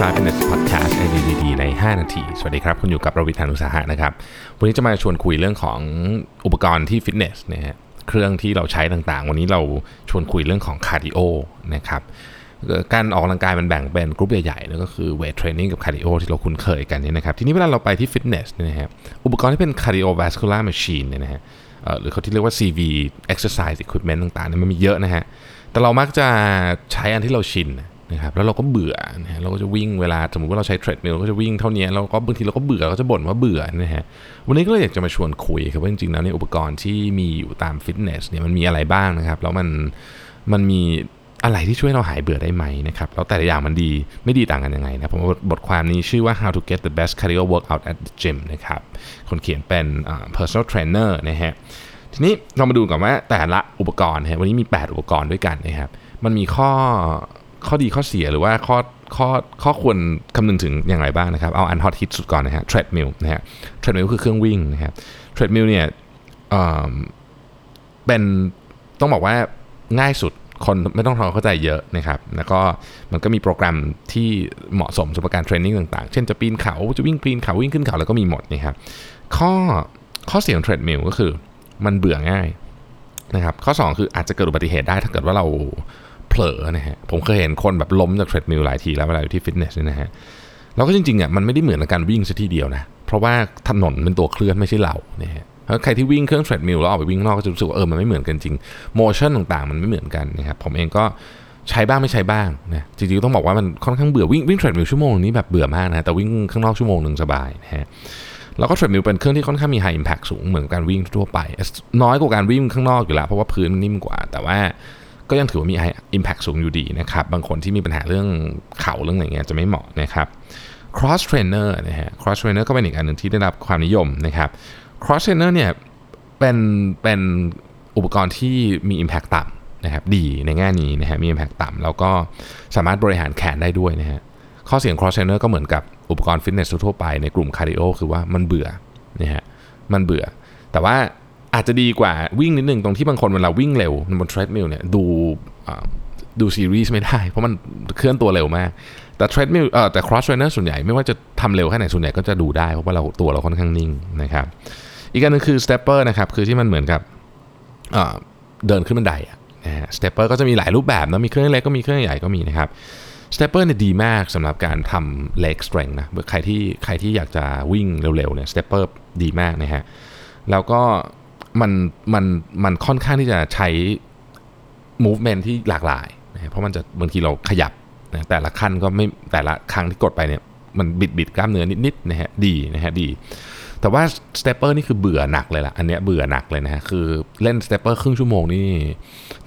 [0.00, 4.12] 5 minutes podcast ไอเดียดีใน 5 นาที สวัสดีครับ คุณอยู่กับรวิศ หาญอุตสาหะนะครับ
[4.58, 5.80] วันนี้จะมาชวนคุยเรื่องของ
[6.46, 7.76] อุปกรณ์ที่ฟิตเนสนะฮะ
[8.08, 9.60] เครื่องที่เราใช้ต่างๆ วันนี้เรา
[10.10, 11.18] ชวนคุยเรื่องของคาร์ดิโอ
[11.74, 12.02] นะครับ
[12.92, 18.88] การออกกำลังกายมันแบ่งเป็นกรุ๊ปใหญ่ๆแล้วก็คือ weight training กับคาร์ดิโอที่เราคุ้นเคยกันเนี่ยนะครับ ทีนี้เวลาเราไปที่ฟิตเนสเนี่ยนะฮะ
[19.24, 21.40] อุปกรณ์ที่เป็น cardiovascular machine เนี่ยนะฮะ
[22.00, 22.80] หรือเขาที่เรียกว่า CV
[23.32, 25.24] exercise equipment ต่างๆเนี่ยมันมีเยอะนะฮะ
[25.70, 26.26] แต่เรามักจะ
[26.92, 34.04] ใช้อันที่เราชินนะ นะครับแล้วเราก็เบื่อนะฮะเราก็จะวิ่งเวลาสมมติว่าเราใช้เทรดมิลเราก็จะวิ่งเท่านี้แล้วก็บางทีเราก็เบื่อก็จะบ่นว่าเบื่อนะฮะ
[34.48, 39.68] วันนี้ก็เลยอยากจะมาชวนคุยครับว่าจริงๆแล้วเนี่ยอุปกรณ์ที่มีอยู่ตามฟิตเนสเนี่ยมันมีอะไรบ้างนะครับแล้วมัน
[40.52, 40.82] มันมี
[41.44, 43.90] อะไรที่ช่วยเราหายเบื่อได้ไหมนะครับแล้วแต่ละอย่างมันดี
[44.24, 48.80] ไม่ดีต่างกันยังไงนะผมบทความนี้ชื่อว่า how to get the best cardio workout at the gym นะครับ
[49.28, 51.52] คนเขียนเป็น uh, personal trainer นะฮะ
[52.12, 55.90] ทีนี้เรามาดูก่อนว่าแต่ละอุปกรณ์นะฮะวันนี้มี 8 อุปกรณ์ด้วยกันนะครับ
[56.24, 56.70] มันมีข้อ
[57.66, 58.76] ข้อดีข้อเสียหรือว่าข้อ
[59.16, 59.28] ข้อ
[59.62, 59.96] ข้อควร
[60.36, 63.40] คำนึงถึงอย่างไรบ้างนะครับ เอาอันฮอตฮิตสุดก่อนนะฮะ treadmill นะฮะ
[63.82, 64.92] treadmill คือเครื่องวิ่งนะครับ
[65.36, 65.84] treadmill เนี่ย
[66.50, 66.92] เอ่อ
[68.06, 68.22] เป็น
[69.00, 69.34] ต้องบอกว่า
[70.00, 70.32] ง่ายสุด
[70.66, 72.60] คนไม่ต้องทำความเข้าใจเยอะนะครับ แล้วก็
[73.12, 73.76] มันก็มีโปรแกรม
[74.12, 74.28] ที่
[74.74, 78.74] เหมาะสมสำหรับการเทรนนิ่งต่างๆ เช่นจะปีนเขาจะวิ่งปีนเขาวิ่งขึ้นเขาแล้วก็มีหมดนะครับ
[79.36, 79.52] ข้อ
[80.30, 81.30] ข้อเสียของ treadmill ก็คือ
[81.84, 82.48] มันเบื่อง่าย
[83.34, 85.46] นะครับข้อ 2 คืออาจจะเกิดอุบัติเหตุได้ถ้าเกิดว่าเรา
[86.30, 90.08] เผลอนะฮะผมเคยเห็นคนแบบล้มจาก treadmill หลายทีแล้วเวลาอยู่ที่ฟิตเนสเนี่ยนะฮะ
[90.76, 93.32] แล้วก็จริงๆอะมันไม่ได้เหมือนกับการวิ่งซะทีเดียวนะเพราะว่า
[93.68, 95.44] ถนนเป็นตัวเคลื่อนไม่ใช่เราเนี่ยฮะ
[95.84, 98.54] ใครที่วิ่งเครื่อง treadmill แล้วออกไปวิ่งนอกก็จะรู้สึกว่าเออมันไม่เหมือนกันจริง
[98.96, 101.04] motion ต่างๆ มันไม่เหมือนกันนะครับผมเองก็
[101.70, 107.86] ใช้บ้างไม่ใช้บ้างนะจริงๆต้องบอกว่ามันค่อนข้างเบื่อวิ่งวิ่ง treadmill ชั่วโมงนี้แบบเบื่อมากนะแต่วิ่งข้างนอกชั่วโมงหนึ่งสบายนะฮะ
[108.58, 111.38] แล้วก็ treadmill เป็นเครื่องที่ค่อนข้างมี high impact สูงเหมือนการวิ่งทั่วไป
[112.02, 114.58] น้อยกว่าการวิ่งข้างนอกอยู่แล้วเพราะว่าพื้นนิ่มกว่า แต่ว่า
[115.30, 118.26] ก็ยังถือว่ามี high impact สูงอยู่ดีนะครับ บางคนที่มีปัญหาเรื่อง
[118.80, 120.26] เข่าเรื่องอะไรเงี้ยจะไม่เหมาะนะครับ
[120.98, 124.48] cross trainer นะฮะ cross trainer ก็เป็นอีกอันหนึ่งที่ได้รับความนิยมนะครับ
[125.04, 125.70] cross trainer เนี่ย
[126.38, 126.56] เป็น
[127.02, 127.20] เป็น
[127.96, 128.56] อุปกรณ์ที่
[128.88, 132.10] มี Impact ต่ำนะครับดีในแง่นี้นะฮะมี Impact ต่ำแล้วก็
[132.76, 134.20] สามารถบริหารแขนได้ด้วยนะฮะ
[134.68, 138.68] ข้อเสีย cross trainer ก็เหมือนกับอุปกรณ์ฟิตเนสทั่วไปในกลุ่มคาร์ดิโอคือว่ามันเบื่อ
[139.22, 139.42] นะฮะ
[139.92, 140.24] มันเบื่อ
[140.72, 140.96] แต่ว่า
[141.60, 145.02] อาจจะดีกว่าวิ่งนิดนึงตรงที่บางคนเวลาวิ่งเร็วบน treadmill เนี่ยดู
[146.40, 147.52] ดูซีรีส์ไม่ได้ เพราะมัน
[147.96, 148.70] เคลื่อนตัวเร็วมาก
[149.16, 153.90] แต่ treadmill เอ่อแต่ cross trainer ส่วนใหญ่ไม่ว่าจะทำเร็วแค่ไหนส่วนใหญ่ก็จะดูได้ เพราะว่าเราตัวเราค่อนข้างนิ่ง
[154.22, 154.46] นะครับ
[155.12, 157.00] อีกอันนึงคือ stepper นะครับ คือที่มันเหมือนกับ
[158.66, 159.14] เดินขึ้นบันได
[159.66, 162.68] นะฮะ stepper ก็จะมีหลายรูปแบบนะมีเครื่องเล็กก็มีเครื่องใหญ่ก็มีนะครับ
[163.34, 168.82] stepper เนี่ยดีมากสำหรับการทำ leg strength นะใครที่ใครที่อยากจะวิ่งเร็วๆเนี่ย stepper
[169.22, 169.82] ดีมากนะฮะ
[170.50, 170.80] แล้วก็
[171.62, 171.72] มัน
[172.14, 172.24] มัน
[172.64, 173.68] มันค่อนข้างที่จะใช้
[175.04, 177.72] movement ที่หลากหลายนะเพราะมันจะบางทีเราขยับ
[178.12, 180.42] นะแต่ละขั้นก็ไม่แต่ละครั้งที่กดไปเนี่ย
[180.78, 183.08] มันบิดบิดกล้ามเนื้อนิดๆนะฮะดีนะฮะดี
[183.80, 184.02] แต่ว่า
[184.40, 187.04] stepper นี่คือเบื่อหนักเลยล่ะ อันเนี้ยเบื่อหนักเลยนะฮะคือ
[187.42, 188.64] เล่น stepper ครึ่งชั่วโมงนี่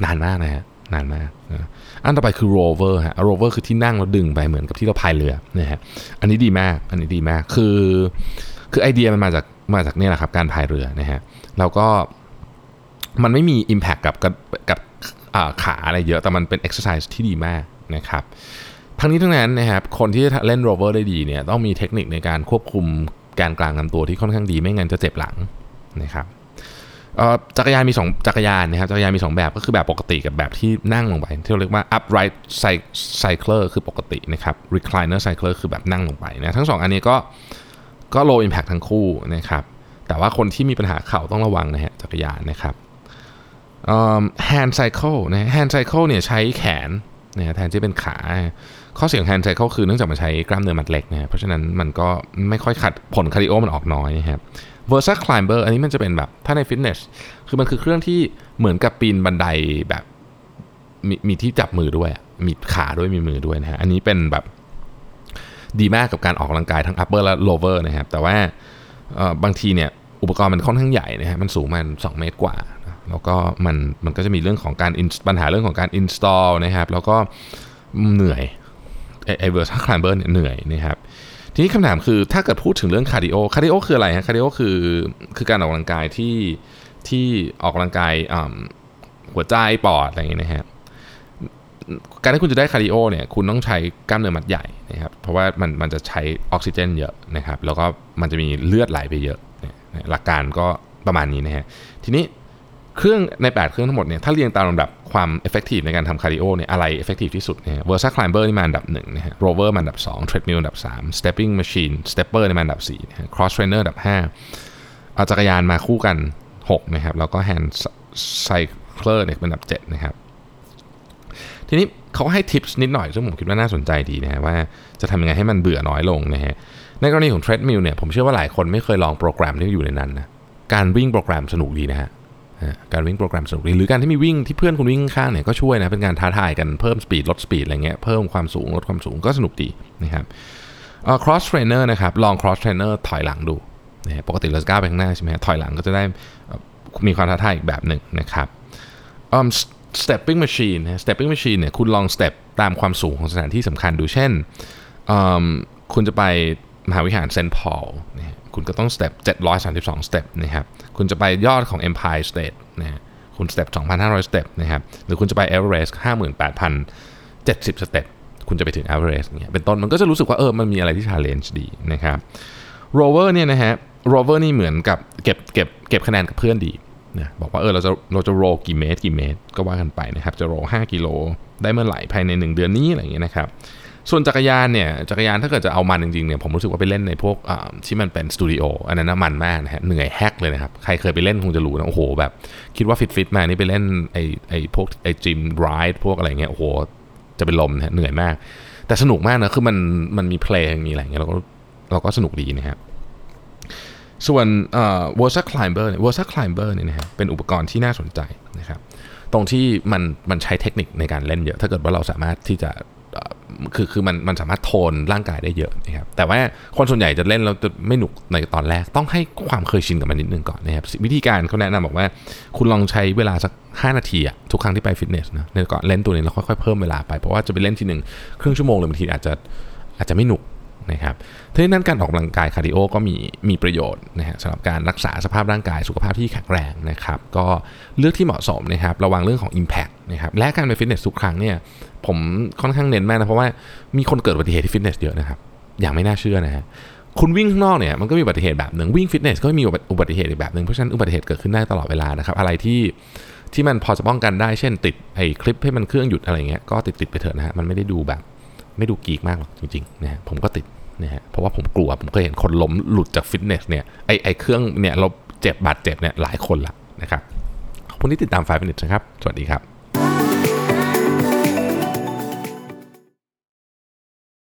[0.03, 0.63] นานมากนะฮะ
[0.94, 1.68] นานมากนะ
[2.03, 5.80] อันต่อไปคือ rower ฮะ rower คือที่นั่งแล้วดึงไปเหมือนกับที่เราพายเรือนะฮะ
[6.19, 7.78] อันนี้ดีมากอันนี้ดีมากคือ
[8.74, 11.19] คือไอเดียมันมาจาก มาจากเนี่ยแหละครับการพายเรือนะฮะ
[11.59, 11.88] แล้วก็
[13.24, 14.34] มันไม่มี Impact กับกับ
[14.69, 14.79] กับ
[15.63, 17.63] ขาอะไรเยอะแต่มันเป็น exercise ที่ดีมาก
[17.96, 18.24] นะครับ
[19.00, 22.85] ทั้งนี้ทั้งนั้นนะครับคนที่เล่น rower ได้ดีเนี่ยต้องมีเทคนิคในการควบคุม
[23.35, 25.35] แกนกลางลำตัวที่ค่อนข้างดีไม่งั้นจะเจ็บหลัง
[26.03, 26.25] นะครับ
[27.57, 32.34] จักรยานมี2จักรยานนะครับจักรยานมี 2 แบบก็คือแบบปกติกับแบบที่นั่งลงไป ที่เราเรียกว่า upright
[33.22, 37.16] cycler คือปกตินะครับ recliner cycler คือแบบนั่งลงไปนะทั้ง 2 อันนี้ก็
[38.16, 39.63] ก็ low impact ทั้งคู่นะครับ
[40.07, 42.75] แต่ว่าคนที่มีปัญหาเข่าต้องระวังนะฮะจักรยานนะครับ
[44.50, 46.90] hand cycle นะ hand cycle เนี่ยใช้แขน
[47.38, 48.18] นะแทนที่เป็นขา
[48.97, 52.07] ข้อเสียง hand cycle คือเนื่องจากมันใช้กล้ามเนื้อมัดเล็กนะเพราะฉะนั้นมันก็
[52.50, 54.40] ไม่ค่อยขัดผลคาร์ดิโอมันออกน้อยนะครับ
[54.91, 57.00] versa climber อันนี้มันจะเป็นแบบถ้าในฟิตเนส
[57.47, 58.19] คือมันคือเครื่องที่
[58.59, 59.45] เหมือนกับปีนบันได
[59.90, 60.03] แบบ
[61.07, 62.09] มีมีที่จับมือด้วย
[62.45, 64.44] มีขาด้วยมีมือด้วยนะฮะอันนี้เป็นแบบ
[65.81, 68.36] ดีมากกับการออกกำลังกายทั้ง upper และ lower นะครับ แต่ว่า
[69.44, 69.90] บางทีเนี่ย
[70.24, 72.56] อุปกรณ์มันค่อนข้างใหญ่นะฮะมันสูงมัน 2 เมตรกว่า
[73.10, 73.36] แล้วก็
[73.66, 73.75] มัน
[74.06, 74.92] มันก็จะมีเรื่องของการ
[75.28, 77.16] ปัญหาเรื่องของการ install นะครับ แล้วก็
[78.14, 78.44] เหนื่อย
[79.40, 80.98] ไอ versa climber เนี่ยเหนื่อยนะครับ
[81.54, 84.78] ทีนี้คำถามคือถ้าเกิดพูดถึงเรื่องคาร์ดิโอคาร์ดิโอคืออะไรฮะคาร์ดิโอคือ
[85.38, 86.36] คือการออกกำลังกายที่
[87.08, 87.26] ที่
[87.64, 88.14] ออกกำลังกาย
[89.34, 89.56] หัวใจ
[89.86, 90.64] ปอดอะไรอย่างเงี้ยนะฮะ
[92.24, 93.77] การที่คุณจะได้คาร์ดิโอเนี่ยคุณต้องใช้
[94.09, 96.21] กล้ามเนื้อมัดใหญ่นะครับเพราะว่ามันมันจะใช้
[96.51, 97.85] ออกซิเจนเยอะนะครับแล้วก็
[98.21, 99.39] มันจะมีเลือดไหลไปเยอะ
[100.09, 100.68] หลักการก็
[101.07, 101.65] ประมาณนี้นะฮะ
[102.03, 102.24] ทีนี้
[102.97, 111.19] เครื่องใน 8 เครื่องทั้งหมดเนี่ยถ้าเรียงตามลำดับความ effective ในการทำคาร์ดิโอเนี่ยอะไร effective ที่สุดเนี่ย Versa Climber นี่มาอันดับ1นะฮะ Rover มาอันดับ 2 Treadmill อันดับ 3
[111.19, 114.00] Stepping Machine Stepper นี่มาอันดับ4นะฮะ Cross Trainer อันดับ
[114.56, 116.18] 5เอาจักรยานมาคู่กัน
[116.57, 117.68] 6 นะครับ แล้วก็ Hand
[118.47, 120.13] Cycler เนี่ยเป็นอันดับ 7 นะครับ
[121.74, 124.56] ทีนี้เขาให้ทิปส์นิดหน่อยซึ่งผมคิดว่าน่าสนใจดีนะฮะว่า
[125.02, 126.54] จะทำยังไงให้มันเบื่อน้อยลงนะฮะ
[127.02, 130.28] ในกรณีของ Treadmill เนี่ยผมเชื่อว่าหลายคนไม่เคยลองโปรแกรมที่อยู่ในนั้นนะ
[130.74, 132.10] การวิ่งโปรแกรมสนุกดีนะฮะ
[132.94, 139.69] การวิ่งโปรแกรมสนุกดีหรือการที่มีวิ่งที่เพื่อนคุณวิ่งข้างเนี่ยก็ช่วยนะเป็นการท้าทายกันเพิ่มสปีดลดสปีดอะไรเงี้ยเพิ่มความสูงลดความสูงก็สนุกดี
[140.04, 140.26] นะครับ
[141.06, 143.56] เอ่อ cross trainer นะครับลอง cross trainer ถอยหลังดู
[144.08, 146.04] นะปกติเราจะก้าวไปข้างหน้าใช่ไหมฮะถอยหลังก็จะได้
[147.08, 148.48] มีความท้าทายอีกแบบหนึ่งนะครับ
[150.04, 154.31] stepping machine นะ stepping machine เนี่ยคุณลอง step ตามความสูงของสถานที่สำคัญดูเช่น
[155.94, 156.24] คุณจะไป
[156.90, 157.86] มหาวิหารเซนต์พอล
[158.18, 159.12] นะคุณก็ต้อง step
[159.60, 160.66] 732 step นะครับ
[160.98, 163.00] คุณจะไปยอดของ Empire State นะฮะ
[163.38, 163.68] คุณ step
[163.98, 165.92] 2,500 step นะครับ หรือคุณจะไป Everest
[166.95, 168.06] 58,070 step
[168.48, 172.18] คุณจะไปถึง Everest เนี่ยเป็นต้นมันก็จะรู้สึกว่าเออมันมีอะไรที่ challenge ดีนะครับ
[173.00, 173.72] rover เนี่ยนะฮะ
[174.13, 176.72] rover นี่เหมือนกับเก็บเก็บเก็บคะแนนกับเพื่อนดี
[177.19, 181.07] นะบอกว่าเออเราจะเราจะโรกี่เมตรกี่เมตร ก็ว่ากันไปนะครับจะโร5กิโล
[181.63, 183.48] ได้เมื่อไหร่ภายใน 1 เดือนนี้อะไรอย่างเงี้ยนะครับ
[184.10, 187.36] ส่วนจักรยานเนี่ยจักรยานถ้าเกิดจะเอามันจริงๆเนี่ยผมรู้สึกว่าไปเล่นในพวก
[187.86, 192.31] ที่มันเป็นสตูดิโออันนั้นมันมากนะฮะเหนื่อยแฮกเลยนะครับ ใครเคยไปเล่นคงจะรู้นะโอ้โหแบบ
[192.77, 193.83] คิดว่าฟิตฟิตมานี่ไปเล่น
[194.13, 194.18] ไอ
[194.50, 196.63] ไอพวกไอจิมไรด์พวกอะไรเงี้ยโอ้โห
[197.39, 198.33] จะเป็นลมนะเหนื่อยมาก
[198.88, 199.75] แต่สนุกมากนะคือมัน
[200.18, 201.36] มันมีเพลงมีอะไรเงี้ยเราก็
[201.92, 202.77] เราก็สนุกดีนะครับ
[204.28, 204.48] ส่วน
[205.20, 208.20] Versa Climber เนี่ย Versa Climber เนี่ยนะฮะเป็นอุปกรณ์ที่น่าสนใจ
[208.60, 208.80] นะครับ
[209.34, 212.72] ตรงที่มันมันใช้เทคนิคในการเล่นเยอะ ถ้าเกิดว่าเราสามารถที่จะ
[213.75, 216.40] คือคือมันมันสามารถโทนร่างกายได้เยอะนะครับแต่ว่า
[216.78, 222.06] คนส่วนใหญ่จะเล่นแล้วจะไม่หนุกในตอนแรก ต้องให้ความเคยชินกับมันนิดนึงก่อนนะครับวิธีการเขาแนะนำบอกว่า
[222.58, 228.02] คุณลองใช้เวลาสัก 5 นาทีอะทุกครั้งที่ไปฟิตเนสนะในก่อนเล่นตัวนี้แล้วค่อยๆเพิ่มเวลาไป เพราะว่าจะไปเล่นทีหนึ่ง
[228.42, 229.34] ครึ่งชั่วโมงเลยบางทีอาจจะ
[229.98, 230.42] อาจจะไม่หนุก
[230.91, 231.15] นะครับ
[231.53, 233.15] ทีนี้นั้นการออกกำลังกายคาร์ดิโอก็มี
[233.50, 237.45] มีประโยชน์นะฮะสำหรับการรักษาสภาพร่างกายสุขภาพที่แข็งแรงนะครับ ก็
[238.00, 241.56] เลือกที่เหมาะสมนะครับระวังเรื่องของ Impact นะครับและการไปฟิตเนสทุกครั้งเนี่ย
[242.06, 242.18] ผม
[242.62, 243.47] ค่อนข้างเน้นมากนะเพราะว่า
[243.97, 245.38] มีคนเกิดอุบัติเหตุที่ฟิตเนสเยอะนะครับ
[245.81, 246.63] อย่างไม่น่าเชื่อนะฮะ
[247.19, 252.80] คุณวิ่งข้างนอกเนี่ยมันก็มีอุบัติเหตุแบบหนึ่งวิ่งฟิตเนสก็มีอุบัติเหตุอีกแบบหนึ่งเพราะฉะนั้นอุบัติเหตุเกิดขึ้นได้ตลอดเวลานะครับอะไรที่
[253.53, 258.21] ที่มันพอจะป้องกันได้เช่นติดไอ้คลิปให้มันเครื่องหยุดอะไรเงี้ยก็ติดติดไปเถอะนะฮะมันไม่ได้ดูแบบ
[258.77, 265.07] ไม่ดูกีกมากหรอกจริงๆนะฮะผมก็ติดะว่าผมกลัว ผมเคยเห็นคนล้มหลุดจากฟิตเนสเนี่ยไอไอเครื่องเนี่ยเรา
[265.42, 267.22] เจ็บบาดเจ็บเนี่ยหลายคนละนะครับ
[267.90, 269.73] ขอบคุณที่ติดตาม5 minutes นะครับ สวัสดีครับ